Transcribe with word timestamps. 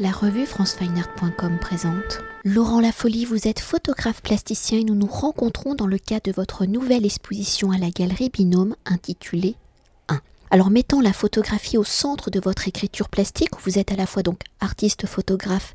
La 0.00 0.12
revue 0.12 0.46
francefineart.com 0.46 1.58
présente 1.58 2.20
Laurent 2.44 2.78
Lafolie, 2.78 3.24
vous 3.24 3.48
êtes 3.48 3.58
photographe 3.58 4.22
plasticien 4.22 4.78
et 4.78 4.84
nous 4.84 4.94
nous 4.94 5.08
rencontrons 5.08 5.74
dans 5.74 5.88
le 5.88 5.98
cadre 5.98 6.22
de 6.26 6.32
votre 6.32 6.66
nouvelle 6.66 7.04
exposition 7.04 7.72
à 7.72 7.78
la 7.78 7.90
galerie 7.90 8.30
Binôme 8.30 8.76
intitulée 8.86 9.56
1. 10.08 10.20
Alors 10.52 10.70
mettant 10.70 11.00
la 11.00 11.12
photographie 11.12 11.78
au 11.78 11.82
centre 11.82 12.30
de 12.30 12.38
votre 12.38 12.68
écriture 12.68 13.08
plastique, 13.08 13.50
vous 13.64 13.76
êtes 13.80 13.90
à 13.90 13.96
la 13.96 14.06
fois 14.06 14.22
donc 14.22 14.42
artiste 14.60 15.06
photographe 15.06 15.74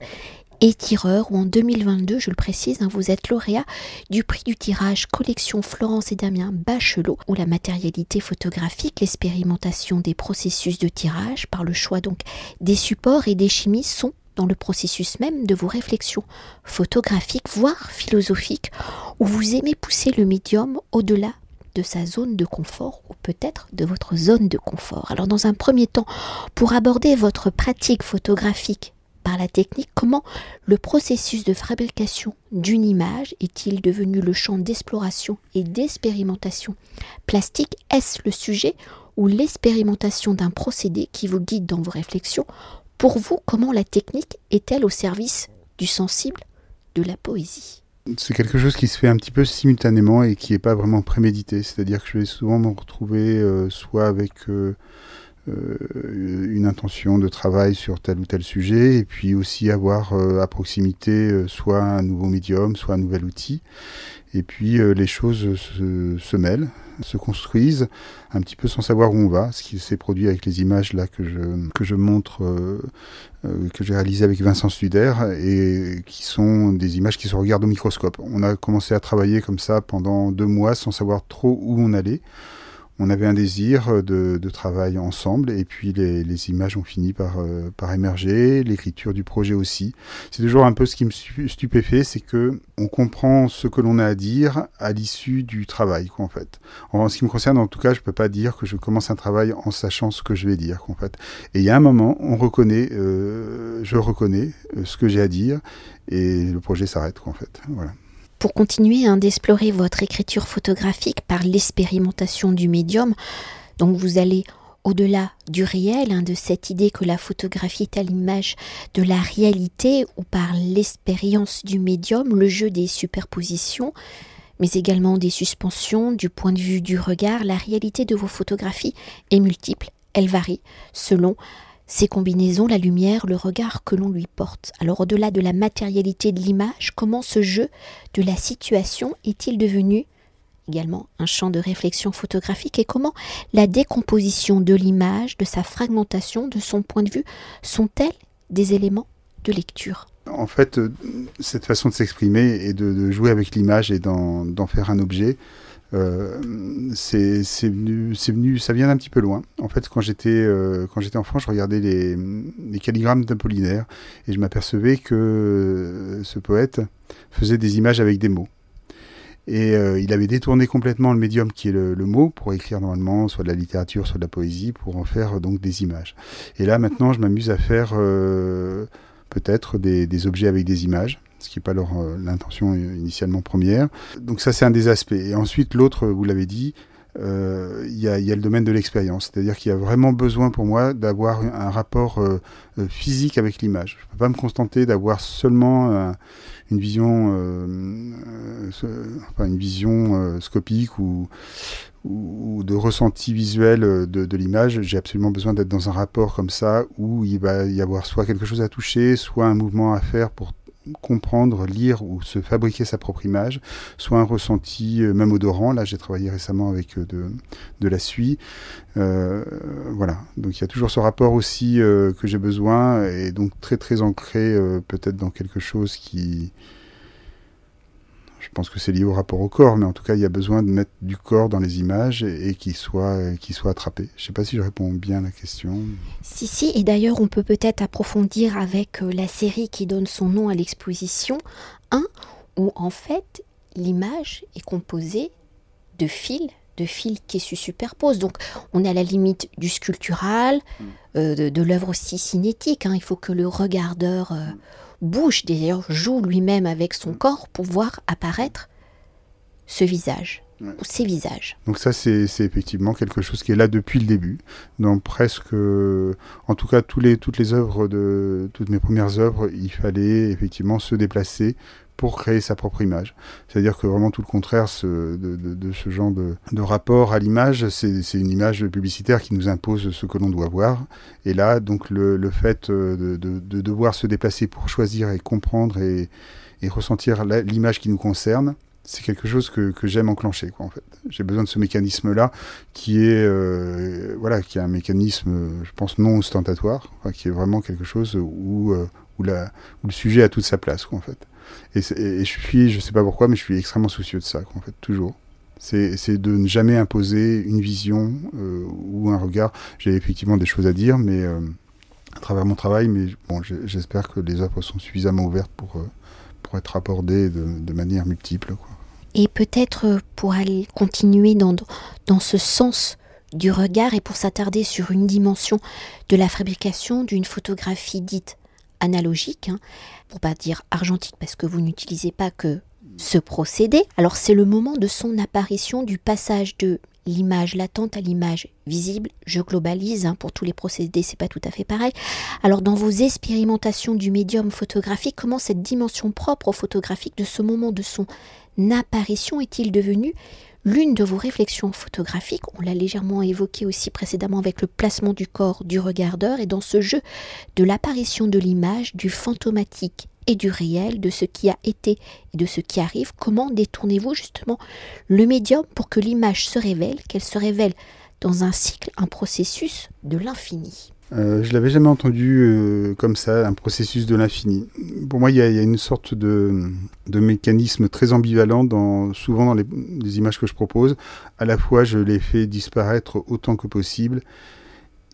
et 0.61 0.73
tireur, 0.73 1.31
ou 1.31 1.37
en 1.37 1.45
2022, 1.45 2.19
je 2.19 2.29
le 2.29 2.35
précise, 2.35 2.81
hein, 2.81 2.87
vous 2.89 3.11
êtes 3.11 3.29
lauréat 3.29 3.65
du 4.09 4.23
prix 4.23 4.43
du 4.45 4.55
tirage 4.55 5.07
collection 5.07 5.61
Florence 5.61 6.11
et 6.11 6.15
Damien 6.15 6.51
Bachelot, 6.53 7.17
où 7.27 7.33
la 7.33 7.45
matérialité 7.45 8.19
photographique, 8.19 8.99
l'expérimentation 9.01 9.99
des 9.99 10.13
processus 10.13 10.79
de 10.79 10.87
tirage 10.87 11.47
par 11.47 11.63
le 11.63 11.73
choix 11.73 12.01
donc 12.01 12.19
des 12.61 12.75
supports 12.75 13.27
et 13.27 13.35
des 13.35 13.49
chimies 13.49 13.83
sont 13.83 14.13
dans 14.35 14.45
le 14.45 14.55
processus 14.55 15.19
même 15.19 15.45
de 15.45 15.55
vos 15.55 15.67
réflexions 15.67 16.23
photographiques, 16.63 17.49
voire 17.55 17.91
philosophiques, 17.91 18.71
où 19.19 19.25
vous 19.25 19.55
aimez 19.55 19.75
pousser 19.75 20.11
le 20.17 20.25
médium 20.25 20.79
au-delà 20.91 21.33
de 21.75 21.83
sa 21.83 22.05
zone 22.05 22.35
de 22.35 22.45
confort 22.45 23.01
ou 23.09 23.13
peut-être 23.23 23.67
de 23.73 23.85
votre 23.85 24.15
zone 24.15 24.47
de 24.47 24.57
confort. 24.57 25.11
Alors 25.11 25.27
dans 25.27 25.47
un 25.47 25.53
premier 25.53 25.87
temps, 25.87 26.05
pour 26.55 26.73
aborder 26.73 27.15
votre 27.15 27.49
pratique 27.49 28.03
photographique 28.03 28.93
par 29.23 29.37
la 29.37 29.47
technique, 29.47 29.89
comment 29.95 30.23
le 30.65 30.77
processus 30.77 31.43
de 31.43 31.53
fabrication 31.53 32.35
d'une 32.51 32.83
image 32.83 33.35
est-il 33.39 33.81
devenu 33.81 34.21
le 34.21 34.33
champ 34.33 34.57
d'exploration 34.57 35.37
et 35.55 35.63
d'expérimentation 35.63 36.75
plastique? 37.25 37.77
Est-ce 37.91 38.19
le 38.25 38.31
sujet 38.31 38.75
ou 39.17 39.27
l'expérimentation 39.27 40.33
d'un 40.33 40.49
procédé 40.49 41.07
qui 41.11 41.27
vous 41.27 41.39
guide 41.39 41.65
dans 41.65 41.81
vos 41.81 41.91
réflexions? 41.91 42.45
Pour 42.97 43.17
vous, 43.17 43.39
comment 43.45 43.71
la 43.71 43.83
technique 43.83 44.37
est-elle 44.51 44.85
au 44.85 44.89
service 44.89 45.47
du 45.77 45.87
sensible, 45.87 46.41
de 46.95 47.03
la 47.03 47.17
poésie? 47.17 47.83
C'est 48.17 48.33
quelque 48.33 48.57
chose 48.57 48.75
qui 48.75 48.87
se 48.87 48.97
fait 48.97 49.07
un 49.07 49.15
petit 49.15 49.31
peu 49.31 49.45
simultanément 49.45 50.23
et 50.23 50.35
qui 50.35 50.51
n'est 50.51 50.59
pas 50.59 50.75
vraiment 50.75 51.01
prémédité. 51.01 51.63
C'est-à-dire 51.63 52.03
que 52.03 52.09
je 52.11 52.17
vais 52.19 52.25
souvent 52.25 52.59
me 52.59 52.67
retrouver 52.67 53.37
euh, 53.37 53.69
soit 53.69 54.07
avec 54.07 54.49
euh, 54.49 54.75
une 55.47 56.65
intention 56.65 57.17
de 57.17 57.27
travail 57.27 57.75
sur 57.75 57.99
tel 57.99 58.19
ou 58.19 58.25
tel 58.25 58.43
sujet, 58.43 58.97
et 58.97 59.03
puis 59.03 59.35
aussi 59.35 59.69
avoir 59.71 60.13
euh, 60.13 60.39
à 60.39 60.47
proximité 60.47 61.11
euh, 61.11 61.47
soit 61.47 61.81
un 61.81 62.01
nouveau 62.01 62.27
médium, 62.27 62.75
soit 62.75 62.95
un 62.95 62.99
nouvel 62.99 63.25
outil. 63.25 63.61
Et 64.33 64.41
puis 64.41 64.79
les 64.79 65.05
choses 65.05 65.55
se, 65.55 66.37
mêlent, 66.37 66.67
se 67.01 67.17
construisent, 67.17 67.87
un 68.31 68.41
petit 68.41 68.55
peu 68.55 68.67
sans 68.67 68.81
savoir 68.81 69.13
où 69.13 69.17
on 69.17 69.27
va, 69.27 69.51
ce 69.51 69.61
qui 69.61 69.77
s'est 69.77 69.95
produit 69.95 70.27
avec 70.27 70.47
les 70.47 70.59
images 70.59 70.93
là 70.93 71.05
que 71.05 71.23
je, 71.23 71.69
que 71.75 71.83
je 71.83 71.93
montre, 71.93 72.43
euh, 72.43 72.81
que 73.75 73.83
j'ai 73.83 73.93
réalisées 73.93 74.25
avec 74.25 74.41
Vincent 74.41 74.69
Studer, 74.69 75.13
et 75.39 76.01
qui 76.07 76.23
sont 76.23 76.73
des 76.73 76.97
images 76.97 77.19
qui 77.19 77.27
se 77.27 77.35
regardent 77.35 77.65
au 77.65 77.67
microscope. 77.67 78.17
On 78.19 78.41
a 78.41 78.55
commencé 78.55 78.95
à 78.95 78.99
travailler 78.99 79.39
comme 79.39 79.59
ça 79.59 79.81
pendant 79.81 80.31
deux 80.31 80.47
mois 80.47 80.73
sans 80.73 80.89
savoir 80.89 81.27
trop 81.27 81.59
où 81.61 81.79
on 81.79 81.93
allait 81.93 82.21
on 82.99 83.09
avait 83.09 83.25
un 83.25 83.33
désir 83.33 84.03
de, 84.03 84.37
de 84.37 84.49
travail 84.49 84.97
ensemble 84.97 85.51
et 85.51 85.65
puis 85.65 85.93
les, 85.93 86.23
les 86.23 86.49
images 86.49 86.77
ont 86.77 86.83
fini 86.83 87.13
par, 87.13 87.39
euh, 87.39 87.71
par 87.75 87.91
émerger, 87.93 88.63
l'écriture 88.63 89.13
du 89.13 89.23
projet 89.23 89.53
aussi. 89.53 89.93
C'est 90.31 90.43
toujours 90.43 90.65
un 90.65 90.73
peu 90.73 90.85
ce 90.85 90.95
qui 90.95 91.05
me 91.05 91.11
stupéfait, 91.11 92.03
c'est 92.03 92.19
que 92.19 92.59
on 92.77 92.87
comprend 92.87 93.47
ce 93.47 93.67
que 93.67 93.81
l'on 93.81 93.99
a 93.99 94.05
à 94.05 94.15
dire 94.15 94.67
à 94.79 94.91
l'issue 94.93 95.43
du 95.43 95.65
travail, 95.65 96.07
quoi, 96.07 96.25
en 96.25 96.29
fait. 96.29 96.59
En 96.91 97.07
ce 97.09 97.17
qui 97.17 97.25
me 97.25 97.29
concerne, 97.29 97.57
en 97.57 97.67
tout 97.67 97.79
cas, 97.79 97.93
je 97.93 98.01
peux 98.01 98.11
pas 98.11 98.29
dire 98.29 98.55
que 98.57 98.65
je 98.65 98.75
commence 98.75 99.09
un 99.09 99.15
travail 99.15 99.53
en 99.53 99.71
sachant 99.71 100.11
ce 100.11 100.23
que 100.23 100.35
je 100.35 100.47
vais 100.47 100.57
dire, 100.57 100.79
quoi, 100.79 100.95
en 100.95 100.97
fait. 100.97 101.17
Et 101.53 101.59
il 101.59 101.63
y 101.63 101.69
a 101.69 101.75
un 101.75 101.81
moment, 101.81 102.17
on 102.19 102.35
reconnaît, 102.35 102.89
euh, 102.91 103.83
je 103.83 103.97
reconnais 103.97 104.51
euh, 104.77 104.85
ce 104.85 104.97
que 104.97 105.07
j'ai 105.07 105.21
à 105.21 105.27
dire 105.27 105.59
et 106.09 106.45
le 106.45 106.59
projet 106.59 106.85
s'arrête, 106.85 107.17
en 107.25 107.33
fait. 107.33 107.61
Voilà 107.69 107.91
pour 108.43 108.53
continuer 108.53 109.05
hein, 109.05 109.15
d'explorer 109.15 109.71
votre 109.71 110.03
écriture 110.03 110.49
photographique 110.49 111.21
par 111.21 111.43
l'expérimentation 111.43 112.51
du 112.51 112.67
médium. 112.67 113.15
Donc 113.77 113.95
vous 113.95 114.17
allez 114.17 114.43
au-delà 114.83 115.31
du 115.49 115.63
réel, 115.63 116.11
hein, 116.11 116.23
de 116.23 116.33
cette 116.33 116.69
idée 116.69 116.91
que 116.91 117.05
la 117.05 117.17
photographie 117.17 117.83
est 117.83 117.97
à 117.97 118.03
l'image 118.03 118.57
de 118.95 119.01
la 119.01 119.15
réalité 119.15 120.05
ou 120.17 120.23
par 120.23 120.51
l'expérience 120.55 121.63
du 121.63 121.79
médium, 121.79 122.37
le 122.37 122.49
jeu 122.49 122.69
des 122.69 122.87
superpositions, 122.87 123.93
mais 124.59 124.71
également 124.73 125.17
des 125.17 125.29
suspensions 125.29 126.11
du 126.11 126.29
point 126.29 126.51
de 126.51 126.59
vue 126.59 126.81
du 126.81 126.99
regard, 126.99 127.45
la 127.45 127.55
réalité 127.55 128.03
de 128.03 128.13
vos 128.13 128.27
photographies 128.27 128.93
est 129.31 129.39
multiple, 129.39 129.89
elle 130.13 130.27
varie 130.27 130.59
selon 130.91 131.37
ces 131.87 132.07
combinaisons, 132.07 132.67
la 132.67 132.77
lumière, 132.77 133.25
le 133.27 133.35
regard 133.35 133.83
que 133.83 133.95
l'on 133.95 134.09
lui 134.09 134.27
porte. 134.35 134.71
Alors 134.79 135.01
au-delà 135.01 135.31
de 135.31 135.41
la 135.41 135.53
matérialité 135.53 136.31
de 136.31 136.39
l'image, 136.39 136.91
comment 136.95 137.21
ce 137.21 137.41
jeu 137.41 137.69
de 138.13 138.21
la 138.21 138.35
situation 138.35 139.15
est-il 139.25 139.57
devenu 139.57 140.05
également 140.69 141.07
un 141.19 141.25
champ 141.25 141.49
de 141.49 141.59
réflexion 141.59 142.11
photographique 142.11 142.79
et 142.79 142.85
comment 142.85 143.13
la 143.51 143.67
décomposition 143.67 144.61
de 144.61 144.73
l'image, 144.73 145.37
de 145.37 145.45
sa 145.45 145.63
fragmentation, 145.63 146.47
de 146.47 146.59
son 146.59 146.81
point 146.81 147.03
de 147.03 147.11
vue, 147.11 147.25
sont-elles 147.61 148.13
des 148.49 148.73
éléments 148.73 149.07
de 149.43 149.51
lecture? 149.51 150.07
En 150.29 150.47
fait, 150.47 150.77
euh, 150.77 150.93
cette 151.39 151.65
façon 151.65 151.89
de 151.89 151.93
s'exprimer 151.93 152.65
et 152.65 152.73
de, 152.73 153.11
jouer 153.11 153.29
avec 153.29 153.55
l'image 153.55 153.91
et 153.91 153.99
d'en 153.99 154.67
faire 154.67 154.89
un 154.89 154.99
objet, 154.99 155.37
c'est 156.95 157.69
venu, 157.69 158.57
ça 158.57 158.73
vient 158.73 158.87
d'un 158.87 158.97
petit 158.97 159.09
peu 159.09 159.19
loin. 159.19 159.41
En 159.61 159.69
fait, 159.69 159.87
quand 159.87 160.01
j'étais 160.01 160.29
euh, 160.29 160.87
enfant, 161.15 161.39
je 161.39 161.47
regardais 161.47 161.79
les, 161.79 162.79
calligrammes 162.79 163.25
d'Apollinaire 163.25 163.85
et 164.27 164.33
je 164.33 164.39
m'apercevais 164.39 164.97
que 164.97 165.13
euh, 165.15 166.23
ce 166.23 166.39
poète 166.39 166.81
faisait 167.31 167.57
des 167.57 167.77
images 167.77 167.99
avec 167.99 168.17
des 168.19 168.29
mots. 168.29 168.47
Et 169.45 169.75
euh, 169.75 169.99
il 169.99 170.13
avait 170.13 170.27
détourné 170.27 170.67
complètement 170.67 171.11
le 171.11 171.19
médium 171.19 171.51
qui 171.51 171.67
est 171.69 171.73
le, 171.73 171.95
mot 171.95 172.29
pour 172.29 172.53
écrire 172.53 172.79
normalement 172.79 173.27
soit 173.27 173.43
de 173.43 173.49
la 173.49 173.55
littérature, 173.55 174.07
soit 174.07 174.17
de 174.17 174.23
la 174.23 174.29
poésie, 174.29 174.71
pour 174.71 174.95
en 174.97 175.03
faire 175.03 175.41
donc 175.41 175.59
des 175.59 175.83
images. 175.83 176.15
Et 176.57 176.65
là 176.65 176.79
maintenant, 176.79 177.11
je 177.11 177.19
m'amuse 177.19 177.49
à 177.49 177.57
faire 177.57 177.91
euh, 177.93 178.85
peut-être 179.29 179.77
des, 179.77 180.27
objets 180.27 180.47
avec 180.47 180.63
des 180.63 180.85
images 180.85 181.19
ce 181.43 181.49
qui 181.49 181.59
n'est 181.59 181.63
pas 181.63 181.73
euh, 181.73 182.17
l'intention 182.19 182.73
initialement 182.73 183.41
première. 183.41 183.87
Donc 184.19 184.41
ça, 184.41 184.53
c'est 184.53 184.65
un 184.65 184.71
des 184.71 184.87
aspects. 184.87 185.13
Et 185.13 185.35
ensuite, 185.35 185.73
l'autre, 185.73 186.07
vous 186.07 186.23
l'avez 186.23 186.45
dit, 186.45 186.73
euh, 187.19 187.83
il 187.87 187.97
y, 187.99 188.07
a, 188.07 188.17
le 188.17 188.41
domaine 188.41 188.63
de 188.63 188.71
l'expérience. 188.71 189.29
C'est-à-dire 189.31 189.55
qu'il 189.55 189.71
y 189.71 189.73
a 189.73 189.77
vraiment 189.77 190.13
besoin 190.13 190.49
pour 190.49 190.65
moi 190.65 190.93
d'avoir 190.93 191.41
un 191.41 191.69
rapport 191.69 192.19
euh, 192.19 192.41
euh, 192.79 192.87
physique 192.87 193.37
avec 193.37 193.61
l'image. 193.61 193.97
Je 193.99 194.05
ne 194.05 194.11
peux 194.11 194.17
pas 194.17 194.29
me 194.29 194.35
contenter 194.35 194.85
d'avoir 194.85 195.19
seulement 195.19 195.91
euh, 195.91 196.11
une 196.71 196.79
vision, 196.79 197.35
euh, 197.37 198.11
enfin, 199.31 199.45
une 199.45 199.57
vision 199.57 200.39
scopique 200.41 200.97
ou, 200.97 201.27
de 202.03 202.75
ressenti 202.75 203.33
visuel 203.33 203.81
de 204.09 204.37
l'image. 204.37 204.81
J'ai 204.81 204.97
absolument 204.97 205.31
besoin 205.31 205.53
d'être 205.53 205.69
dans 205.69 205.89
un 205.89 205.93
rapport 205.93 206.35
comme 206.35 206.49
ça 206.49 206.83
où 206.97 207.23
il 207.23 207.39
va 207.39 207.65
y 207.65 207.81
avoir 207.81 208.05
soit 208.05 208.25
quelque 208.25 208.45
chose 208.45 208.61
à 208.61 208.67
toucher, 208.67 209.15
soit 209.15 209.45
un 209.45 209.53
mouvement 209.53 209.93
à 209.93 209.99
faire 210.01 210.29
pour 210.29 210.53
comprendre, 211.01 211.65
lire 211.65 212.03
ou 212.03 212.21
se 212.21 212.41
fabriquer 212.41 212.85
sa 212.85 212.97
propre 212.97 213.25
image, 213.25 213.61
soit 213.97 214.19
un 214.19 214.23
ressenti 214.23 215.01
euh, 215.01 215.13
même 215.13 215.31
odorant. 215.31 215.71
Là, 215.71 215.85
j'ai 215.85 215.97
travaillé 215.97 216.29
récemment 216.29 216.69
avec 216.69 216.97
euh, 216.97 217.05
de, 217.79 217.87
la 217.87 217.99
suie. 217.99 218.37
Euh, 218.97 219.43
voilà. 219.91 220.17
Donc 220.37 220.57
il 220.57 220.61
y 220.61 220.63
a 220.63 220.67
toujours 220.67 220.91
ce 220.91 220.99
rapport 220.99 221.33
aussi 221.33 221.75
que 221.75 222.13
j'ai 222.23 222.37
besoin 222.37 223.07
et 223.07 223.31
donc 223.31 223.51
très 223.61 223.77
très 223.77 224.01
ancré 224.01 224.55
peut-être 224.87 225.15
dans 225.15 225.29
quelque 225.29 225.59
chose 225.59 225.95
qui 225.95 226.51
je 228.43 228.49
pense 228.53 228.69
que 228.69 228.79
c'est 228.79 228.91
lié 228.91 229.03
au 229.03 229.13
rapport 229.13 229.39
au 229.39 229.49
corps, 229.49 229.77
mais 229.77 229.85
en 229.85 229.93
tout 229.93 230.03
cas, 230.03 230.15
il 230.15 230.21
y 230.21 230.25
a 230.25 230.29
besoin 230.29 230.63
de 230.63 230.69
mettre 230.69 230.91
du 231.01 231.17
corps 231.17 231.49
dans 231.49 231.59
les 231.59 231.79
images 231.79 232.23
et, 232.23 232.49
et 232.49 232.55
qu'il 232.55 232.75
soit, 232.75 233.35
qu 233.37 233.53
soit 233.53 233.71
attrapé. 233.71 234.09
Je 234.15 234.23
ne 234.23 234.27
sais 234.27 234.33
pas 234.33 234.43
si 234.43 234.57
je 234.57 234.61
réponds 234.61 234.91
bien 234.91 235.19
à 235.19 235.21
la 235.21 235.31
question. 235.31 235.79
Si, 236.21 236.47
si, 236.47 236.71
et 236.75 236.83
d'ailleurs, 236.83 237.21
on 237.21 237.27
peut 237.27 237.43
peut-être 237.43 237.81
approfondir 237.81 238.57
avec 238.57 239.01
euh, 239.01 239.11
la 239.13 239.27
série 239.27 239.69
qui 239.69 239.85
donne 239.85 240.07
son 240.07 240.27
nom 240.27 240.49
à 240.49 240.53
l'exposition 240.53 241.37
1, 241.91 242.03
où 242.57 242.71
en 242.75 242.89
fait, 242.89 243.43
l'image 243.75 244.45
est 244.55 244.63
composée 244.63 245.31
de 245.99 246.07
fils 246.07 246.49
de 246.77 246.85
fils 246.85 247.19
qui 247.27 247.39
se 247.39 247.55
superposent. 247.55 248.19
Donc 248.19 248.37
on 248.73 248.83
à 248.85 248.93
la 248.93 249.03
limite 249.03 249.49
du 249.57 249.69
sculptural, 249.69 250.57
mm. 250.57 250.83
euh, 251.17 251.35
de, 251.35 251.49
de 251.49 251.61
l'œuvre 251.61 251.89
aussi 251.89 252.17
cinétique. 252.17 252.85
Hein. 252.85 252.93
Il 252.95 253.03
faut 253.03 253.15
que 253.15 253.31
le 253.31 253.47
regardeur 253.47 254.31
euh, 254.31 254.45
bouge, 255.03 255.45
d'ailleurs 255.45 255.85
joue 255.89 256.21
lui-même 256.21 256.65
avec 256.65 256.93
son 256.93 257.13
corps 257.13 257.47
pour 257.49 257.65
voir 257.65 257.99
apparaître 258.07 258.69
ce 259.65 259.83
visage 259.83 260.43
ouais. 260.61 260.71
ou 260.79 260.83
ces 260.83 261.05
visages. 261.05 261.57
Donc 261.65 261.77
ça 261.77 261.93
c'est 261.93 262.25
effectivement 262.39 262.93
quelque 262.93 263.21
chose 263.21 263.43
qui 263.43 263.51
est 263.51 263.55
là 263.55 263.67
depuis 263.67 263.99
le 263.99 264.05
début. 264.05 264.39
Dans 264.79 264.99
presque, 264.99 265.53
en 265.53 266.55
tout 266.55 266.67
cas 266.67 266.81
tous 266.81 266.99
les, 266.99 267.17
toutes 267.17 267.37
les 267.37 267.53
œuvres 267.53 267.87
de 267.87 268.49
toutes 268.53 268.69
mes 268.69 268.79
premières 268.79 269.19
œuvres, 269.19 269.49
il 269.53 269.71
fallait 269.71 270.31
effectivement 270.31 270.79
se 270.79 270.95
déplacer 270.95 271.55
pour 271.97 272.17
créer 272.17 272.41
sa 272.41 272.55
propre 272.55 272.81
image. 272.81 273.15
C'est-à-dire 273.47 273.77
que 273.77 273.87
vraiment 273.87 274.11
tout 274.11 274.21
le 274.21 274.27
contraire 274.27 274.65
de, 274.83 275.71
ce 275.71 275.89
genre 275.89 276.11
de, 276.11 276.61
rapport 276.61 277.13
à 277.13 277.19
l'image, 277.19 277.69
c'est 277.69 278.19
une 278.19 278.31
image 278.31 278.65
publicitaire 278.67 279.21
qui 279.21 279.33
nous 279.33 279.47
impose 279.47 279.91
ce 279.91 280.05
que 280.05 280.17
l'on 280.17 280.29
doit 280.29 280.49
voir. 280.49 280.85
Et 281.25 281.33
là, 281.33 281.59
donc 281.59 281.89
le, 281.89 282.29
fait 282.29 282.69
de, 282.71 283.17
devoir 283.61 283.95
se 283.95 284.07
déplacer 284.07 284.47
pour 284.47 284.69
choisir 284.69 285.11
et 285.11 285.19
comprendre 285.19 285.79
et, 285.79 286.09
ressentir 286.69 287.25
l'image 287.25 287.81
qui 287.81 287.89
nous 287.89 287.97
concerne, 287.97 288.55
c'est 288.85 289.03
quelque 289.03 289.27
chose 289.27 289.49
que, 289.49 289.73
j'aime 289.83 290.09
enclencher 290.09 290.49
quoi 290.49 290.65
en 290.65 290.69
fait 290.69 290.83
j'ai 291.09 291.23
besoin 291.23 291.43
de 291.43 291.47
ce 291.47 291.59
mécanisme 291.59 292.13
là 292.13 292.31
qui 292.73 292.99
est 292.99 293.25
euh, 293.25 294.15
voilà 294.19 294.41
qui 294.41 294.57
est 294.57 294.61
un 294.61 294.67
mécanisme 294.67 295.63
je 295.63 295.71
pense 295.75 295.97
non 295.99 296.17
ostentatoire 296.17 296.91
qui 297.13 297.29
est 297.29 297.31
vraiment 297.31 297.61
quelque 297.61 297.85
chose 297.85 298.15
où 298.15 298.73
euh, 298.73 298.87
où 299.19 299.23
le 299.23 299.91
sujet 299.91 300.23
a 300.23 300.29
toute 300.29 300.43
sa 300.43 300.57
place 300.57 300.85
quoi 300.85 300.97
en 300.97 301.01
fait 301.01 301.17
et, 301.75 301.81
je 301.81 302.23
suis, 302.23 302.71
je 302.71 302.79
sais 302.79 302.91
pas 302.91 303.03
pourquoi, 303.03 303.27
mais 303.27 303.35
je 303.35 303.43
suis 303.43 303.57
extrêmement 303.57 303.89
soucieux 303.89 304.19
de 304.19 304.23
ça, 304.23 304.41
en 304.55 304.61
fait, 304.61 304.73
toujours. 304.81 305.15
C'est 305.59 306.17
de 306.17 306.31
ne 306.31 306.45
jamais 306.45 306.75
imposer 306.75 307.41
une 307.41 307.61
vision 307.61 308.13
euh, 308.35 308.65
ou 308.67 309.11
un 309.11 309.17
regard. 309.17 309.53
J'ai 309.79 309.95
effectivement 309.95 310.35
des 310.35 310.45
choses 310.45 310.67
à 310.67 310.73
dire, 310.73 310.97
mais 310.97 311.21
euh, 311.21 311.39
à 312.15 312.19
travers 312.19 312.45
mon 312.45 312.55
travail, 312.55 312.89
mais 312.89 313.07
bon, 313.29 313.41
j'espère 313.43 314.09
que 314.09 314.19
les 314.19 314.41
œuvres 314.41 314.61
sont 314.61 314.77
suffisamment 314.77 315.23
ouvertes 315.23 315.51
pour, 315.55 315.77
euh, 315.77 315.89
pour 316.41 316.57
être 316.57 316.75
abordées 316.75 317.29
de, 317.29 317.73
manière 317.73 318.05
multiple. 318.05 318.55
Et 319.15 319.29
peut-être 319.29 320.01
pour 320.17 320.33
aller 320.33 320.67
continuer 320.75 321.33
dans, 321.33 321.55
dans 322.07 322.19
ce 322.19 322.37
sens 322.37 322.97
du 323.31 323.51
regard 323.51 323.93
et 323.93 324.01
pour 324.01 324.15
s'attarder 324.15 324.63
sur 324.63 324.91
une 324.91 325.07
dimension 325.07 325.59
de 326.09 326.17
la 326.17 326.27
fabrication 326.27 327.03
d'une 327.03 327.25
photographie 327.25 328.01
dite 328.01 328.37
analogique, 328.83 329.49
hein, 329.49 329.59
pour 330.09 330.19
pas 330.19 330.33
dire 330.33 330.61
argentique 330.69 331.15
parce 331.19 331.35
que 331.35 331.45
vous 331.45 331.61
n'utilisez 331.61 332.11
pas 332.11 332.29
que 332.29 332.59
ce 332.97 333.17
procédé. 333.17 333.83
Alors 333.97 334.15
c'est 334.15 334.33
le 334.33 334.45
moment 334.45 334.73
de 334.73 334.87
son 334.87 335.17
apparition, 335.17 335.83
du 335.83 335.97
passage 335.97 336.57
de 336.57 336.79
l'image 337.05 337.55
latente 337.55 337.97
à 337.97 338.01
l'image 338.01 338.47
visible. 338.67 339.09
Je 339.25 339.41
globalise 339.41 340.05
hein, 340.05 340.15
pour 340.15 340.31
tous 340.31 340.45
les 340.45 340.53
procédés, 340.53 341.01
c'est 341.01 341.17
pas 341.17 341.27
tout 341.27 341.41
à 341.43 341.51
fait 341.51 341.63
pareil. 341.63 341.91
Alors 342.43 342.61
dans 342.61 342.75
vos 342.75 342.89
expérimentations 342.89 343.95
du 343.95 344.11
médium 344.11 344.51
photographique, 344.51 345.15
comment 345.15 345.39
cette 345.39 345.61
dimension 345.61 346.11
propre 346.11 346.49
au 346.49 346.53
photographique 346.53 347.17
de 347.17 347.25
ce 347.25 347.41
moment 347.41 347.71
de 347.71 347.81
son 347.81 348.05
apparition 348.71 349.41
est-il 349.41 349.71
devenu 349.71 350.13
l'une 350.65 350.93
de 350.93 351.03
vos 351.03 351.17
réflexions 351.17 351.71
photographiques, 351.71 352.47
on 352.57 352.61
l'a 352.61 352.73
légèrement 352.73 353.21
évoqué 353.21 353.65
aussi 353.65 353.89
précédemment 353.89 354.39
avec 354.39 354.61
le 354.61 354.67
placement 354.67 355.13
du 355.13 355.27
corps 355.27 355.63
du 355.63 355.79
regardeur 355.79 356.39
et 356.39 356.45
dans 356.45 356.61
ce 356.61 356.81
jeu 356.81 357.01
de 357.55 357.63
l'apparition 357.63 358.27
de 358.27 358.39
l'image, 358.39 358.95
du 358.95 359.09
fantomatique 359.09 360.07
et 360.27 360.35
du 360.35 360.49
réel, 360.49 361.01
de 361.01 361.09
ce 361.09 361.25
qui 361.25 361.49
a 361.49 361.57
été 361.63 361.97
et 362.33 362.37
de 362.37 362.45
ce 362.45 362.61
qui 362.61 362.79
arrive, 362.79 363.11
comment 363.17 363.49
détournez-vous 363.49 364.13
justement 364.13 364.57
le 365.07 365.25
médium 365.25 365.65
pour 365.75 365.89
que 365.89 365.99
l'image 365.99 366.47
se 366.47 366.59
révèle, 366.59 367.01
qu'elle 367.09 367.23
se 367.23 367.37
révèle 367.37 367.73
dans 368.21 368.45
un 368.45 368.53
cycle, 368.53 368.89
un 368.95 369.07
processus 369.07 369.89
de 370.03 370.17
l'infini? 370.17 370.92
Euh, 371.11 371.43
je 371.43 371.53
l'avais 371.53 371.69
jamais 371.69 371.89
entendu 371.89 372.39
euh, 372.39 372.95
comme 372.95 373.15
ça, 373.15 373.47
un 373.47 373.53
processus 373.53 374.05
de 374.05 374.15
l'infini. 374.15 374.67
Pour 375.09 375.19
moi, 375.19 375.29
il 375.29 375.37
y, 375.37 375.41
a, 375.41 375.61
une 375.61 375.77
sorte 375.77 376.13
de, 376.15 376.71
mécanisme 377.13 377.89
très 377.89 378.13
ambivalent 378.13 378.63
dans, 378.63 379.13
souvent 379.13 379.45
dans 379.45 379.53
les, 379.53 380.17
images 380.17 380.39
que 380.39 380.47
je 380.47 380.53
propose. 380.53 380.95
À 381.37 381.45
la 381.45 381.57
fois, 381.57 381.83
je 381.83 381.99
les 381.99 382.19
fais 382.19 382.47
disparaître 382.47 383.23
autant 383.27 383.55
que 383.55 383.67
possible 383.67 384.21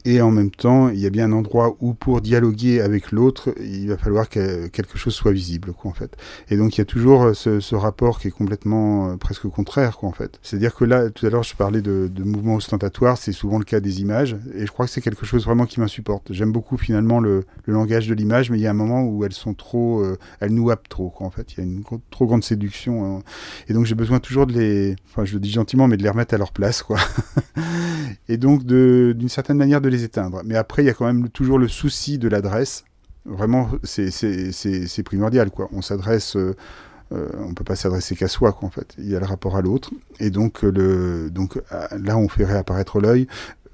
et 0.05 0.21
en 0.21 0.31
même 0.31 0.49
temps, 0.49 0.87
il 0.89 0.99
y 0.99 1.05
a 1.05 1.09
bien 1.09 1.25
un 1.25 1.33
endroit 1.33 1.75
où 1.81 1.93
pour 1.93 2.21
dialoguer 2.21 2.79
avec 2.79 3.11
l'autre, 3.11 3.53
il 3.59 3.89
va 3.89 3.97
falloir 3.97 4.29
que 4.29 4.67
quelque 4.67 4.97
chose 4.97 5.13
soit 5.13 5.33
visible, 5.33 5.73
quoi, 5.73 5.91
en 5.91 5.93
fait. 5.93 6.15
Et 6.49 6.55
donc, 6.55 6.77
il 6.77 6.79
y 6.79 6.81
a 6.81 6.85
toujours 6.85 7.23
euh, 7.23 7.33
ce, 7.33 7.75
rapport 7.75 8.19
qui 8.19 8.29
est 8.29 8.31
complètement 8.31 9.09
euh, 9.09 9.17
presque 9.17 9.47
contraire, 9.49 9.97
quoi, 9.97 10.07
en 10.07 10.13
fait. 10.13 10.39
C'est-à-dire 10.41 10.73
que 10.73 10.85
là, 10.85 11.09
tout 11.09 11.25
à 11.25 11.29
l'heure, 11.29 11.43
je 11.43 11.53
parlais 11.53 11.81
de, 11.81 12.09
de 12.11 12.23
mouvements 12.23 12.55
ostentatoires, 12.55 13.17
c'est 13.17 13.33
souvent 13.33 13.59
le 13.59 13.65
cas 13.65 13.81
des 13.81 13.99
images, 13.99 14.37
et 14.55 14.65
je 14.65 14.71
crois 14.71 14.85
que 14.85 14.91
c'est 14.91 15.01
quelque 15.01 15.25
chose 15.25 15.43
vraiment 15.43 15.65
qui 15.65 15.81
m'insupporte. 15.81 16.31
J'aime 16.31 16.53
beaucoup 16.53 16.77
finalement 16.77 17.19
le, 17.19 17.43
langage 17.67 18.07
de 18.07 18.13
l'image, 18.13 18.49
mais 18.49 18.57
il 18.57 18.61
y 18.61 18.67
a 18.67 18.71
un 18.71 18.73
moment 18.73 19.03
où 19.03 19.25
elles 19.25 19.33
sont 19.33 19.53
trop, 19.53 19.99
euh, 19.99 20.17
elles 20.39 20.53
nous 20.53 20.69
happent 20.69 20.87
trop, 20.87 21.09
quoi, 21.09 21.27
en 21.27 21.31
fait. 21.31 21.53
Il 21.53 21.57
y 21.57 21.61
a 21.61 21.63
une 21.65 21.83
trop 22.09 22.25
grande 22.25 22.43
séduction, 22.43 23.17
hein. 23.17 23.21
et 23.67 23.73
donc 23.73 23.85
j'ai 23.85 23.95
besoin 23.95 24.19
toujours 24.19 24.47
de 24.47 24.53
les, 24.53 24.95
enfin, 25.09 25.25
je 25.25 25.33
le 25.33 25.41
dis 25.41 25.51
gentiment, 25.51 25.89
mais 25.89 25.97
de 25.97 26.03
les 26.03 26.09
remettre 26.09 26.33
à 26.33 26.37
leur 26.37 26.53
place, 26.53 26.83
quoi. 26.83 26.97
et 28.29 28.37
donc, 28.37 28.63
d'une 28.63 29.29
certaine 29.29 29.57
manière, 29.57 29.81
de 29.81 29.88
les 29.89 30.03
éteindre. 30.03 30.41
Mais 30.45 30.55
après, 30.55 30.83
il 30.83 30.85
y 30.85 30.89
a 30.89 30.93
quand 30.93 31.05
même 31.05 31.29
toujours 31.29 31.59
le 31.59 31.67
souci 31.67 32.17
de 32.17 32.27
l'adresse. 32.27 32.83
Vraiment, 33.25 33.69
c'est 33.83 35.03
primordial, 35.03 35.51
quoi. 35.51 35.69
On 35.71 35.81
s'adresse... 35.81 36.35
Euh, 36.35 36.55
euh, 37.11 37.27
on 37.39 37.55
peut 37.55 37.63
pas 37.63 37.75
s'adresser 37.75 38.15
qu'à 38.15 38.27
soi, 38.27 38.51
quoi, 38.51 38.67
en 38.67 38.71
fait. 38.71 38.93
Il 38.99 39.09
y 39.09 39.15
a 39.15 39.19
le 39.19 39.25
rapport 39.25 39.57
à 39.57 39.61
l'autre. 39.61 39.89
Et 40.19 40.29
donc, 40.29 40.61
le, 40.61 41.31
donc 41.31 41.59
là, 41.99 42.17
on 42.17 42.27
fait 42.27 42.45
réapparaître 42.45 42.99
l'œil. 42.99 43.25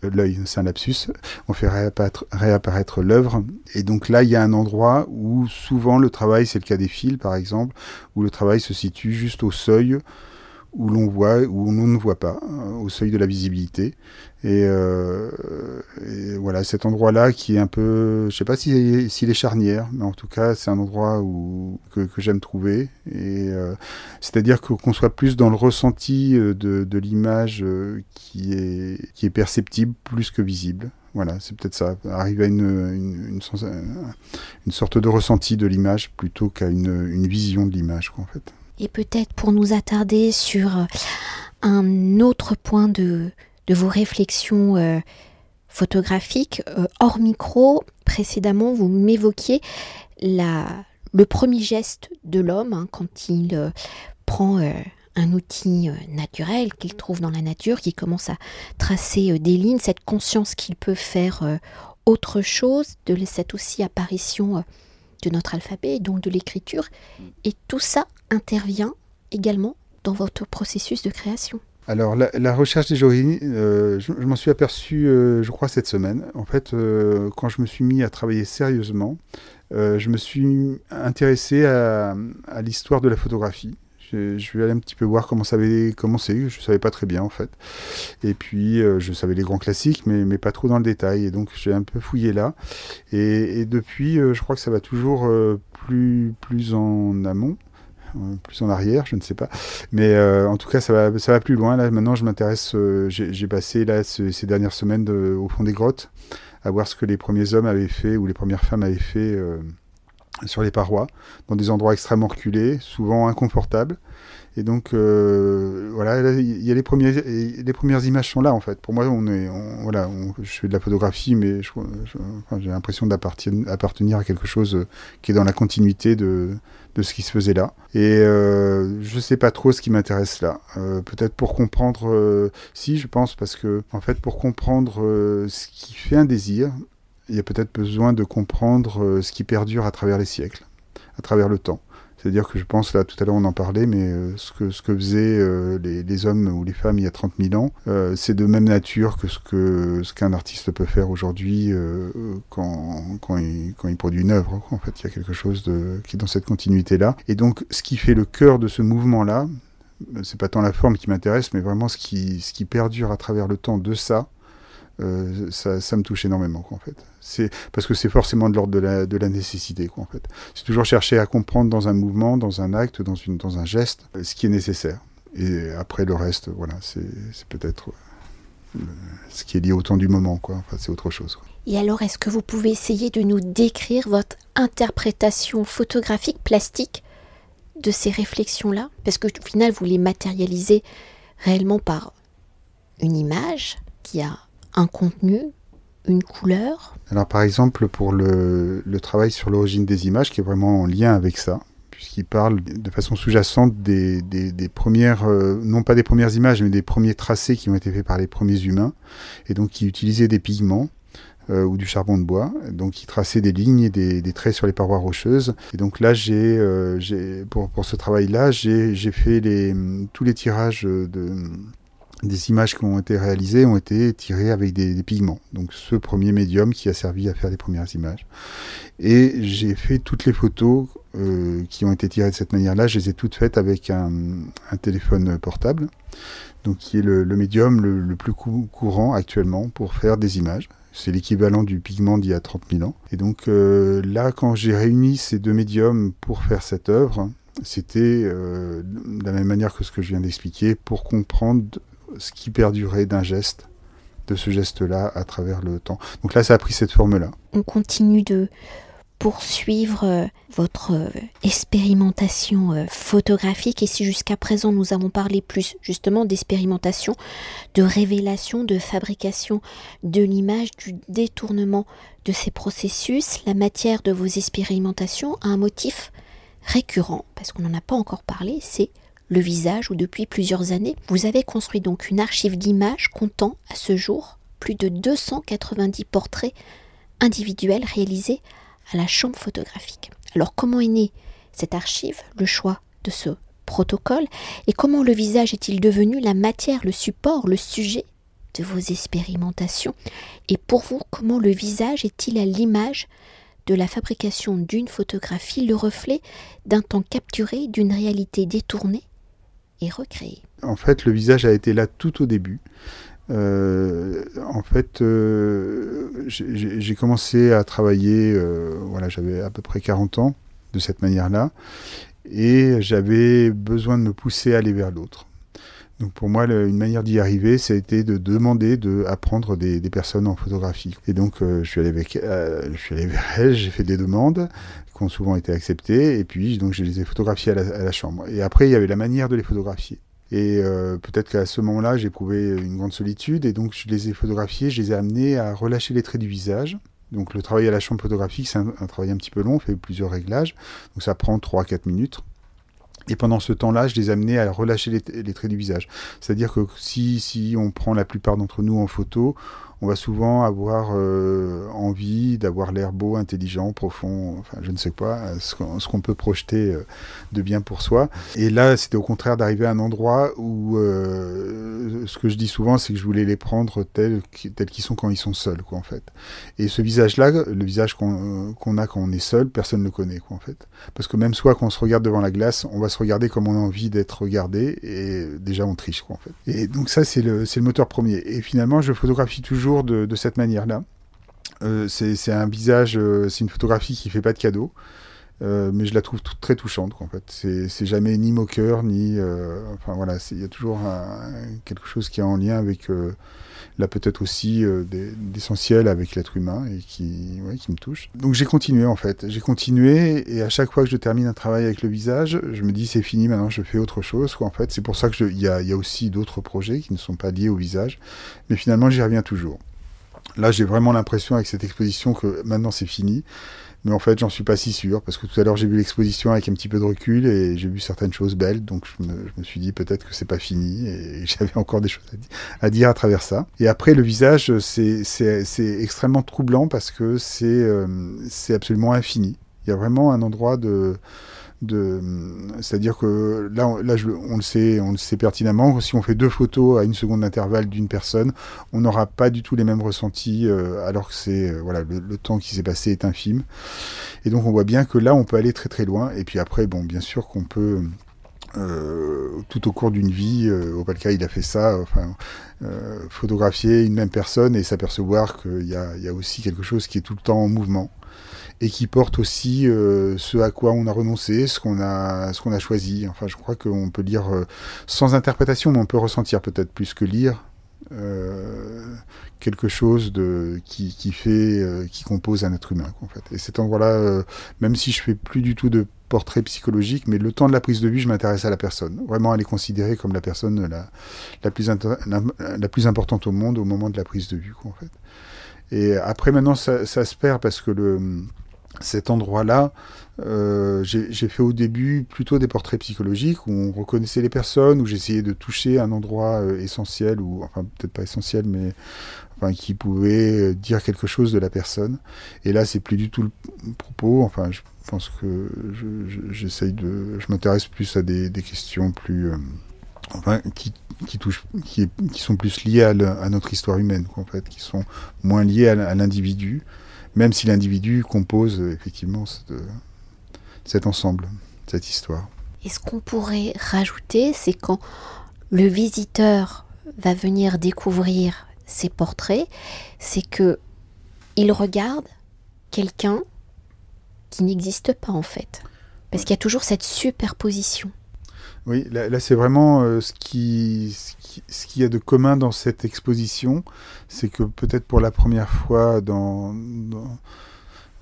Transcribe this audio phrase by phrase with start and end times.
[0.05, 1.11] Euh, l'œil, c'est un lapsus.
[1.47, 3.43] On fait réapparaître, l'œuvre.
[3.73, 6.77] Et donc là, il y a un endroit où souvent le travail, c'est le cas
[6.77, 7.75] des fils, par exemple,
[8.15, 9.97] où le travail se situe juste au seuil
[10.73, 13.95] où l'on voit, où l'on ne voit pas, euh, au seuil de la visibilité.
[14.45, 15.31] Euh,
[16.05, 19.87] et, voilà, cet endroit-là qui est un peu, je sais pas s'il si, est charnière,
[19.91, 22.89] mais en tout cas, c'est un endroit où, que, j'aime trouver.
[23.11, 23.73] Et euh,
[24.21, 27.65] c'est-à-dire qu'on soit plus dans le ressenti de, l'image
[28.13, 30.91] qui est, qui est perceptible plus que visible.
[31.15, 31.95] Voilà, c'est peut-être ça.
[32.09, 38.11] Arriver à une, une, sorte de ressenti de l'image plutôt qu'à une, vision de l'image,
[38.17, 38.53] en fait.
[38.79, 40.83] Et peut-être pour nous attarder sur euh,
[41.61, 43.31] un autre point de,
[43.67, 44.99] de vos réflexions euh,
[45.67, 49.61] photographiques, euh, hors micro, précédemment, vous m'évoquiez
[50.21, 50.67] la,
[51.13, 53.71] le premier geste de l'homme hein, quand il
[54.25, 54.59] prend
[55.15, 58.37] un outil naturel qu'il trouve dans la nature, qui commence à
[58.77, 61.59] tracer des lignes, cette conscience qu'il peut faire
[62.05, 64.63] autre chose, de cette aussi apparition
[65.23, 66.85] de notre alphabet et donc de l'écriture.
[67.43, 68.93] Et tout ça intervient
[69.31, 71.59] également dans votre processus de création.
[71.87, 76.25] Alors la, recherche des origines, euh, je, m'en suis aperçu, euh, je crois, cette semaine.
[76.33, 79.17] En fait, euh, quand je me suis mis à travailler sérieusement,
[79.71, 82.15] je me suis intéressé à,
[82.63, 83.77] l'histoire de la photographie.
[84.11, 86.47] Je, vais aller un petit peu voir comment ça avait commencé.
[86.49, 87.49] Je ne savais pas très bien en fait.
[88.23, 91.25] Et puis je savais les grands classiques, mais, pas trop dans le détail.
[91.25, 92.55] Et donc j'ai un peu fouillé là.
[93.11, 95.29] Et, depuis, je crois que ça va toujours
[95.73, 97.57] plus en amont.
[98.15, 99.49] Euh, plus en arrière, je ne sais pas.
[99.91, 101.77] Mais euh, en tout cas, ça va, ça va plus loin.
[101.77, 102.73] Là, maintenant, je m'intéresse.
[102.75, 106.09] Euh, j'ai passé là ces dernières semaines au fond des grottes
[106.63, 109.37] à voir ce que les premiers hommes avaient fait ou les premières femmes avaient fait
[110.45, 111.05] sur les parois,
[111.47, 113.97] dans des endroits extrêmement reculés, souvent inconfortables.
[114.57, 118.79] Et donc, voilà, il y a les, premières images sont là, en fait.
[118.79, 119.49] Pour moi, on est,
[119.83, 120.09] voilà,
[120.41, 124.85] je fais de la photographie, mais j'ai l'impression d'appartenir à quelque chose
[125.21, 126.57] qui est dans la continuité de,
[127.01, 127.73] ce qui se faisait là.
[127.93, 130.59] Et euh, je sais pas trop ce qui m'intéresse là.
[130.77, 135.47] Euh, peut-être pour comprendre, euh, si je pense, parce que en fait pour comprendre euh,
[135.49, 136.71] ce qui fait un désir,
[137.29, 140.63] il y a peut-être besoin de comprendre ce qui perdure à travers les siècles,
[141.17, 141.81] à travers le temps.
[142.17, 144.71] C'est-à-dire que je pense, là, tout à l'heure on en parlait, mais euh, ce, que,
[144.71, 147.71] ce que faisaient euh, les, hommes ou les femmes il y a 30 000 ans,
[147.87, 151.71] euh, c'est de même nature que ce que ce qu'un artiste peut faire aujourd'hui
[152.49, 154.61] quand, quand, il, quand il produit une œuvre.
[154.71, 157.15] En fait, il y a quelque chose de, qui est dans cette continuité-là.
[157.27, 159.47] Et donc, ce qui fait le cœur de ce mouvement-là,
[160.23, 163.17] c'est pas tant la forme qui m'intéresse, mais vraiment ce qui, ce qui perdure à
[163.17, 164.27] travers le temps de ça,
[165.01, 166.95] euh, ça, me touche énormément, quoi, en fait.
[167.19, 170.23] C'est parce que c'est forcément de l'ordre de la, nécessité, quoi, en fait.
[170.53, 173.65] C'est toujours chercher à comprendre dans un mouvement, dans un acte, dans, une, dans un
[173.65, 174.99] geste, ce qui est nécessaire.
[175.35, 177.03] Et après, le reste, voilà, c'est
[177.49, 177.89] peut-être
[178.75, 178.79] euh,
[179.29, 180.55] ce qui est lié au temps du moment, quoi.
[180.55, 181.37] Enfin, c'est autre chose.
[181.67, 187.03] Et alors, est-ce que vous pouvez essayer de nous décrire votre interprétation photographique, plastique
[187.81, 188.89] de ces réflexions-là?
[189.03, 190.83] Parce que, au final, vous les matérialisez
[191.39, 192.13] réellement par
[193.01, 194.37] une image qui a
[194.75, 195.39] un contenu,
[196.07, 200.81] une couleur Alors par exemple pour le, travail sur l'origine des images qui est vraiment
[200.81, 201.59] en lien avec ça,
[201.91, 206.81] puisqu'il parle de façon sous-jacente des, premières, euh, non pas des premières images, mais des
[206.81, 208.93] premiers tracés qui ont été faits par les premiers humains,
[209.47, 210.89] et donc qui utilisaient des pigments.
[211.51, 214.65] Euh, ou du charbon de bois, donc qui traçaient des lignes et des, traits sur
[214.65, 215.53] les parois rocheuses.
[215.75, 219.41] Et donc là, j'ai, euh, pour, ce travail-là, j'ai, fait
[220.11, 221.07] tous les tirages de,
[222.23, 225.39] des images qui ont été réalisées ont été tirées avec des, pigments.
[225.53, 228.25] Donc ce premier médium qui a servi à faire les premières images.
[228.99, 232.99] Et j'ai fait toutes les photos euh, qui ont été tirées de cette manière-là, je
[232.99, 234.11] les ai toutes faites avec un,
[234.81, 235.87] téléphone portable,
[236.63, 240.69] donc qui est le, médium le, plus courant actuellement pour faire des images.
[240.93, 242.95] C'est l'équivalent du pigment d'il y a 30 000 ans.
[243.11, 247.29] Et donc euh, là, quand j'ai réuni ces deux médiums pour faire cette œuvre,
[247.63, 251.63] c'était euh, de la même manière que ce que je viens d'expliquer, pour comprendre
[252.17, 253.67] ce qui perdurait d'un geste,
[254.27, 255.99] de ce geste-là à travers le temps.
[256.23, 257.31] Donc là, ça a pris cette forme-là.
[257.53, 258.49] On continue de
[259.19, 261.09] poursuivre euh, votre euh,
[261.43, 267.15] expérimentation euh, photographique et si jusqu'à présent nous avons parlé plus justement d'expérimentation,
[267.75, 269.61] de révélation, de fabrication
[270.03, 271.85] de l'image, du détournement
[272.25, 276.11] de ces processus, la matière de vos expérimentations a un motif
[276.61, 278.89] récurrent, parce qu'on n'en a pas encore parlé, c'est
[279.29, 283.75] le visage où depuis plusieurs années, vous avez construit donc une archive d'images comptant à
[283.75, 286.53] ce jour plus de 290 portraits
[287.19, 288.41] individuels réalisés
[288.91, 290.11] à la chambre photographique.
[290.35, 291.11] Alors comment est née
[291.51, 293.29] cette archive, le choix de ce
[293.65, 294.25] protocole
[294.67, 298.05] et comment le visage est-il devenu la matière, le support, le sujet
[298.53, 299.95] de vos expérimentations?
[300.49, 303.07] Et pour vous, comment le visage est-il à l'image
[303.65, 306.21] de la fabrication d'une photographie, le reflet
[306.65, 309.03] d'un temps capturé, d'une réalité détournée?
[309.81, 310.41] Et recréé.
[310.63, 312.59] En fait, le visage a été là tout au début.
[313.31, 320.19] Euh, en fait, euh, j'ai commencé à travailler, euh, voilà, j'avais à peu près 40
[320.19, 320.35] ans
[320.73, 321.51] de cette manière-là,
[322.29, 325.25] et j'avais besoin de me pousser à aller vers l'autre.
[325.99, 330.35] Donc pour moi, une manière d'y arriver, été de demander de apprendre des, personnes en
[330.35, 330.93] photographie.
[331.07, 334.49] Et donc je suis allé avec, je suis allé vers elle, j'ai fait des demandes
[335.03, 338.27] ont souvent été acceptées, et puis donc je les ai photographiées à la, chambre.
[338.29, 339.99] Et après, il y avait la manière de les photographier.
[340.31, 344.09] Et euh, peut-être qu'à ce moment-là, j'ai éprouvé une grande solitude, et donc je les
[344.09, 346.77] ai photographiées, je les ai amenées à relâcher les traits du visage.
[347.11, 349.59] Donc le travail à la chambre photographique, c'est un, travail un petit peu long, on
[349.59, 350.55] fait plusieurs réglages,
[350.95, 352.19] donc ça prend 3-4 minutes.
[353.07, 355.87] Et pendant ce temps-là, je les amenais à relâcher les, les traits du visage.
[356.19, 359.35] C'est-à-dire que si, si on prend la plupart d'entre nous en photo,
[359.81, 364.91] on va souvent avoir euh, envie d'avoir l'air beau, intelligent, profond, enfin je ne sais
[364.91, 365.55] quoi, ce
[365.87, 366.85] qu'on peut projeter euh,
[367.33, 368.09] de bien pour soi.
[368.35, 372.47] Et là, c'était au contraire d'arriver à un endroit où euh, ce que je dis
[372.47, 374.21] souvent, c'est que je voulais les prendre tels
[374.55, 376.03] tels qu'ils sont quand ils sont seuls, quoi, en fait.
[376.57, 380.19] Et ce visage-là, le visage qu'on a quand on est seul, personne ne le connaît,
[380.19, 380.67] quoi, en fait.
[380.93, 383.47] Parce que même soit qu'on se regarde devant la glace, on va se regarder comme
[383.47, 386.31] on a envie d'être regardé, et déjà on triche, quoi, en fait.
[386.51, 388.21] Et donc ça, c'est le moteur premier.
[388.25, 390.83] Et finalement, je photographie toujours de, cette manière-là.
[391.63, 394.71] Euh, c'est un visage, euh, c'est une photographie qui fait pas de cadeau,
[395.41, 396.93] euh, mais je la trouve très touchante.
[396.99, 399.17] en fait, c'est jamais ni moqueur ni,
[399.73, 400.79] enfin voilà, il y a toujours
[401.65, 402.89] quelque chose qui est en lien avec
[403.77, 408.09] là peut-être aussi d'essentiel avec l'être humain et qui, qui me touche.
[408.15, 411.33] Donc j'ai continué en fait, j'ai continué et à chaque fois que je termine un
[411.33, 414.35] travail avec le visage, je me dis c'est fini, maintenant je fais autre chose.
[414.35, 416.93] Quoi, en fait, c'est pour ça que il y y a aussi d'autres projets qui
[416.93, 417.99] ne sont pas liés au visage,
[418.49, 419.59] mais finalement j'y reviens toujours.
[420.37, 423.23] Là, j'ai vraiment l'impression avec cette exposition que maintenant c'est fini.
[423.85, 425.77] Mais en fait, j'en suis pas si sûr, parce que tout à l'heure, j'ai vu
[425.77, 429.05] l'exposition avec un petit peu de recul et j'ai vu certaines choses belles, donc je
[429.05, 432.03] me, suis dit peut-être que c'est pas fini et j'avais encore des choses
[432.61, 433.45] à, dire à travers ça.
[433.59, 435.03] Et après, le visage, c'est
[435.79, 437.85] extrêmement troublant parce que c'est euh,
[438.27, 439.37] c'est absolument infini.
[439.65, 440.97] Il y a vraiment un endroit de,
[441.61, 445.79] c'est-à-dire que là, on, le sait, on le sait pertinemment.
[445.79, 448.33] Si on fait deux photos à une seconde d'intervalle d'une personne,
[448.73, 452.17] on n'aura pas du tout les mêmes ressentis, euh, alors que c'est euh, voilà le,
[452.17, 453.43] temps qui s'est passé est infime.
[454.25, 456.11] Et donc on voit bien que là, on peut aller très très loin.
[456.15, 457.81] Et puis après, bon, bien sûr qu'on peut
[458.57, 461.77] euh, tout au cours d'une vie, auquel cas il a fait ça,
[463.09, 467.15] photographier une même personne et s'apercevoir qu'il y a, aussi quelque chose qui est tout
[467.15, 467.89] le temps en mouvement
[468.61, 472.41] et qui porte aussi euh, ce à quoi on a renoncé, ce qu'on a, ce
[472.41, 473.07] qu'on a choisi.
[473.07, 474.45] Enfin, je crois qu'on peut lire euh,
[474.87, 477.43] sans interprétation, mais on peut ressentir peut-être plus que lire
[477.91, 478.95] euh,
[479.39, 482.93] quelque chose de qui, fait, qui compose un être humain.
[483.31, 484.23] Et cet endroit-là,
[484.61, 487.61] même si je fais plus du tout de portrait psychologique, mais le temps de la
[487.61, 489.05] prise de vue, je m'intéresse à la personne.
[489.07, 490.89] Vraiment, elle est considérée comme la personne la,
[491.43, 494.55] la plus, la, plus importante au monde au moment de la prise de vue.
[495.71, 497.99] Et après, maintenant, ça se perd parce que le
[498.81, 499.73] cet endroit-là,
[500.21, 504.85] euh, j'ai fait au début plutôt des portraits psychologiques où on reconnaissait les personnes, où
[504.85, 508.73] j'essayais de toucher un endroit euh, essentiel, ou enfin peut-être pas essentiel, mais
[509.37, 511.97] enfin, qui pouvait dire quelque chose de la personne.
[512.45, 513.31] Et là, c'est plus du tout le
[513.77, 514.23] propos.
[514.23, 515.49] Enfin, je pense que
[516.31, 519.37] j'essaye de, je m'intéresse plus à des, des questions plus, euh,
[520.13, 520.73] enfin, qui,
[521.07, 522.93] qui touchent, qui, qui, sont plus liées à,
[523.29, 524.85] notre histoire humaine, en fait, qui sont
[525.23, 526.63] moins liées à l'individu
[527.15, 529.59] même si l'individu compose euh, effectivement euh,
[530.63, 531.27] cet ensemble,
[531.67, 532.27] cette histoire.
[532.63, 534.79] Et ce qu'on pourrait rajouter, c'est quand
[535.51, 536.65] le visiteur
[536.97, 539.47] va venir découvrir ces portraits,
[539.99, 540.59] c'est que
[541.35, 542.07] il regarde
[542.71, 543.19] quelqu'un
[544.29, 545.61] qui n'existe pas en fait.
[546.11, 547.91] Parce qu'il y a toujours cette superposition.
[548.67, 550.97] Oui, là, c'est vraiment euh, ce qui,
[551.47, 553.63] ce qu'il y a de commun dans cette exposition,
[554.09, 556.55] c'est que peut-être pour la première fois dans,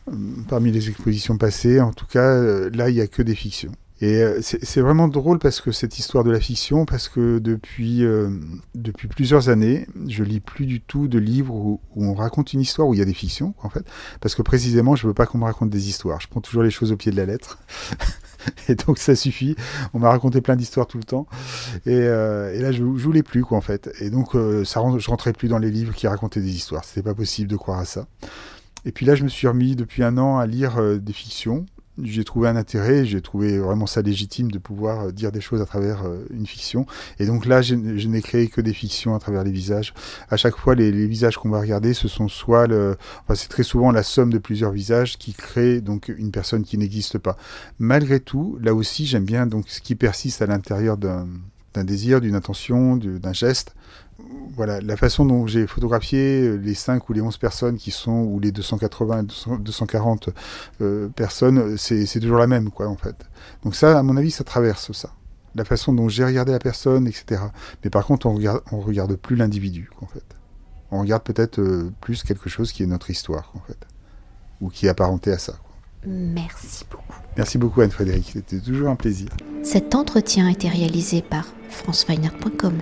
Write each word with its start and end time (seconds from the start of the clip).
euh, 0.08 0.13
parmi 0.48 0.72
les 0.72 0.89
expositions 0.89 1.38
passées, 1.38 1.82
en 1.82 1.91
tout 1.91 2.05
cas, 2.05 2.29
euh, 2.29 2.70
là, 2.74 2.89
il 2.89 2.96
n'y 2.96 3.01
a 3.01 3.08
que 3.08 3.22
des 3.22 3.36
fictions. 3.36 3.74
Et 4.01 4.22
c'est 4.41 4.82
vraiment 4.82 5.08
drôle 5.08 5.39
parce 5.39 5.62
que 5.62 5.72
cette 5.72 5.98
histoire 5.98 6.25
de 6.25 6.32
la 6.32 6.41
fiction, 6.41 6.84
parce 6.84 7.08
que 7.08 7.39
depuis, 7.39 8.03
depuis 8.75 9.08
plusieurs 9.08 9.48
années, 9.48 9.88
je 10.10 10.25
lis 10.25 10.41
plus 10.41 10.65
du 10.65 10.82
tout 10.82 11.08
de 11.08 11.17
livres 11.17 11.53
où, 11.53 11.79
où, 11.96 12.05
on 12.05 12.13
raconte 12.13 12.51
une 12.51 12.60
histoire 12.60 12.86
où 12.86 12.93
il 12.93 12.98
y 12.98 13.01
a 13.01 13.05
des 13.05 13.13
fictions, 13.13 13.53
en 13.63 13.70
fait, 13.70 13.86
parce 14.20 14.36
que 14.36 14.41
précisément, 14.41 14.98
je 14.98 15.08
veux 15.08 15.13
pas 15.13 15.25
qu'on 15.25 15.38
me 15.38 15.46
raconte 15.46 15.70
des 15.70 15.88
histoires. 15.88 16.20
Je 16.20 16.27
prends 16.27 16.41
toujours 16.41 16.63
les 16.63 16.72
choses 16.72 16.91
au 16.91 16.98
pied 16.98 17.13
de 17.13 17.17
la 17.17 17.25
lettre. 17.25 17.60
et 18.70 18.76
donc 18.76 18.98
ça 18.98 19.16
suffit. 19.16 19.56
On 19.94 20.00
m'a 20.00 20.10
raconté 20.10 20.42
plein 20.42 20.56
d'histoires 20.56 20.88
tout 20.88 20.98
le 20.98 21.04
temps. 21.04 21.27
Et, 21.86 21.92
euh, 21.94 22.53
et 22.53 22.60
là, 22.60 22.72
je, 22.72 22.84
voulais 22.84 23.24
plus, 23.24 23.44
quoi, 23.44 23.58
en 23.58 23.62
fait. 23.62 23.90
Et 24.00 24.10
donc, 24.10 24.36
euh, 24.36 24.64
ça, 24.64 24.82
je 24.98 25.10
rentrais 25.10 25.34
plus 25.34 25.48
dans 25.48 25.58
les 25.58 25.72
livres 25.72 25.94
qui 25.94 26.08
racontaient 26.08 26.42
des 26.42 26.56
histoires. 26.56 26.84
C'était 26.84 27.03
pas 27.03 27.16
possible 27.16 27.50
de 27.50 27.56
croire 27.56 27.79
à 27.79 27.86
ça. 27.86 28.08
Et 28.86 28.92
puis 28.92 29.06
là, 29.06 29.16
je 29.16 29.24
me 29.24 29.29
suis 29.29 29.48
remis 29.48 29.75
depuis 29.75 30.03
un 30.03 30.18
an 30.18 30.38
à 30.38 30.46
lire 30.46 30.77
euh, 30.77 30.98
des 30.98 31.14
fictions 31.14 31.66
j'ai 32.01 32.24
trouvé 32.24 32.48
un 32.48 32.56
intérêt, 32.56 33.06
j'ai 33.06 33.22
trouvé 33.22 33.60
vraiment 33.60 33.86
ça 33.86 34.01
légitime 34.01 34.51
de 34.51 34.58
pouvoir 34.58 35.01
euh, 35.01 35.12
dire 35.12 35.32
des 35.32 35.42
choses 35.42 35.62
à 35.62 35.66
travers 35.66 36.03
euh, 36.06 36.25
une 36.32 36.48
fiction. 36.48 36.86
Et 37.20 37.25
donc 37.25 37.46
là, 37.46 37.62
je, 37.62 37.75
n'ai 37.75 38.22
créé 38.22 38.48
que 38.48 38.62
des 38.62 38.74
fictions 38.74 39.14
à 39.16 39.20
travers 39.20 39.44
les 39.44 39.51
visages. 39.51 39.94
À 40.29 40.38
chaque 40.38 40.56
fois, 40.58 40.74
les, 40.74 40.92
visages 41.08 41.38
qu'on 41.38 41.50
va 41.50 41.60
regarder, 41.60 41.94
ce 41.94 42.08
sont 42.08 42.27
soit 42.27 42.66
le, 42.68 42.98
enfin, 43.24 43.36
c'est 43.36 43.50
très 43.50 43.64
souvent 43.64 43.92
la 43.92 44.03
somme 44.03 44.32
de 44.32 44.38
plusieurs 44.40 44.72
visages 44.72 45.18
qui 45.18 45.34
crée 45.34 45.82
donc 45.82 46.12
une 46.18 46.32
personne 46.32 46.64
qui 46.64 46.77
n'existe 46.77 47.18
pas. 47.18 47.38
Malgré 47.77 48.20
tout, 48.20 48.58
là 48.62 48.74
aussi, 48.74 49.06
j'aime 49.06 49.25
bien 49.25 49.46
donc 49.46 49.70
ce 49.70 49.82
qui 49.82 49.96
persiste 49.96 50.42
à 50.42 50.48
l'intérieur 50.48 50.98
d'un 50.98 51.27
désir, 51.84 52.22
d'une 52.22 52.36
intention, 52.36 52.98
d'un 52.98 53.34
geste 53.34 53.75
voilà, 54.55 54.81
la 54.81 54.98
façon 54.98 55.25
dont 55.25 55.48
j'ai 55.48 55.67
photographié 55.67 56.57
les 56.57 56.74
5 56.74 57.09
ou 57.09 57.13
les 57.13 57.22
11 57.22 57.37
personnes 57.37 57.77
qui 57.77 57.91
sont, 57.91 58.24
ou 58.24 58.39
les 58.39 58.51
280 58.51 59.24
et 59.24 59.57
240 59.59 60.29
euh, 60.81 61.09
personnes, 61.09 61.77
c'est 61.77 62.19
toujours 62.19 62.37
la 62.37 62.48
même, 62.48 62.69
quoi, 62.69 62.87
en 62.87 62.96
fait. 62.96 63.15
Donc 63.63 63.75
ça, 63.75 63.98
à 63.98 64.03
mon 64.03 64.17
avis, 64.17 64.31
ça 64.31 64.43
traverse 64.43 64.91
ça. 64.91 65.11
La 65.55 65.65
façon 65.65 65.93
dont 65.93 66.09
j'ai 66.09 66.25
regardé 66.25 66.51
la 66.51 66.59
personne, 66.59 67.07
etc. 67.07 67.41
Mais 67.83 67.89
par 67.89 68.05
contre, 68.05 68.25
on 68.25 68.33
regarde, 68.33 68.61
on 68.72 68.79
regarde 68.79 69.15
plus 69.15 69.35
l'individu, 69.35 69.89
en 70.01 70.07
fait. 70.07 70.24
On 70.91 71.01
regarde 71.01 71.24
peut-être 71.24 71.59
euh, 71.59 71.91
plus 72.01 72.24
quelque 72.24 72.50
chose 72.50 72.72
qui 72.72 72.83
est 72.83 72.87
notre 72.87 73.09
histoire, 73.09 73.51
en 73.55 73.59
fait. 73.59 73.77
Ou 74.61 74.69
qui 74.69 74.85
est 74.85 74.89
apparenté 74.89 75.31
à 75.31 75.37
ça. 75.37 75.53
Merci 76.05 76.85
beaucoup. 76.89 77.19
Merci 77.37 77.57
beaucoup 77.57 77.81
Anne-Frédéric, 77.81 78.31
c'était 78.33 78.59
toujours 78.59 78.89
un 78.89 78.96
plaisir. 78.96 79.29
Cet 79.63 79.96
entretien 79.96 80.48
a 80.48 80.51
été 80.51 80.67
réalisé 80.67 81.22
par 81.22 81.46
franceweiner.com. 81.69 82.74